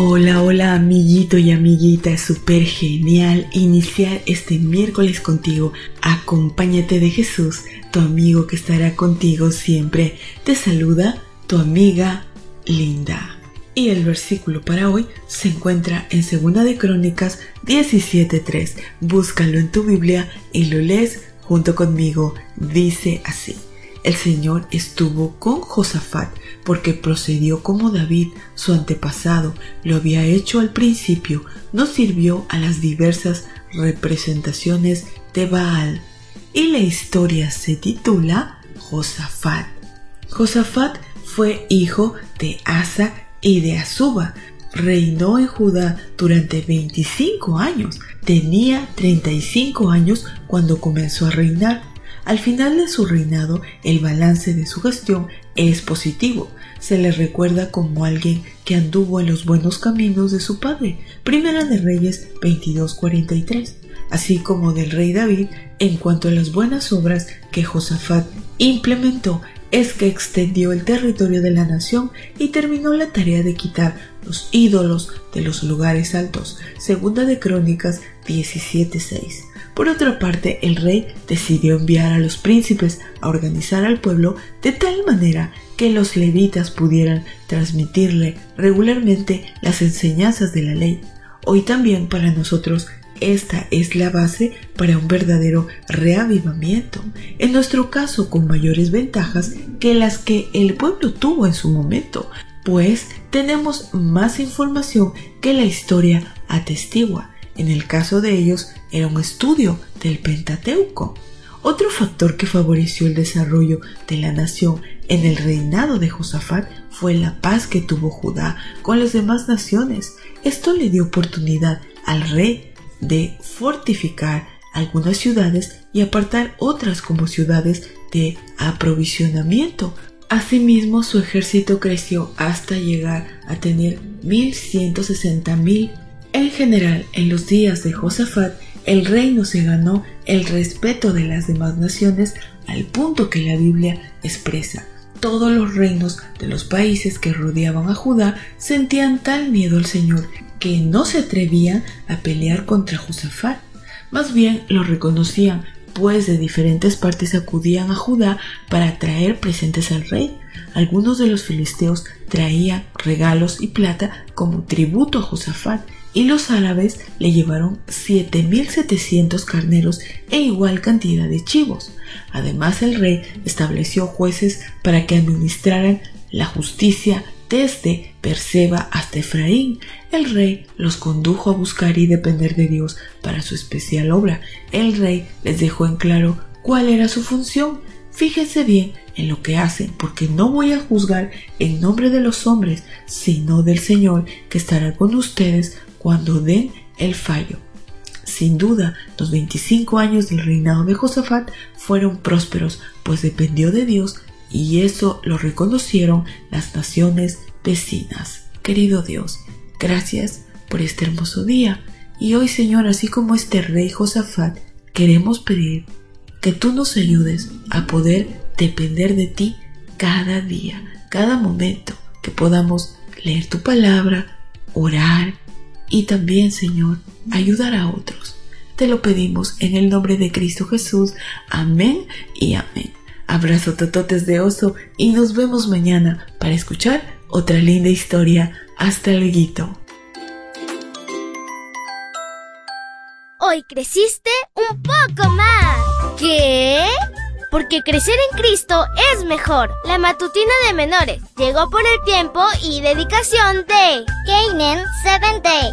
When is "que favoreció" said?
112.36-113.06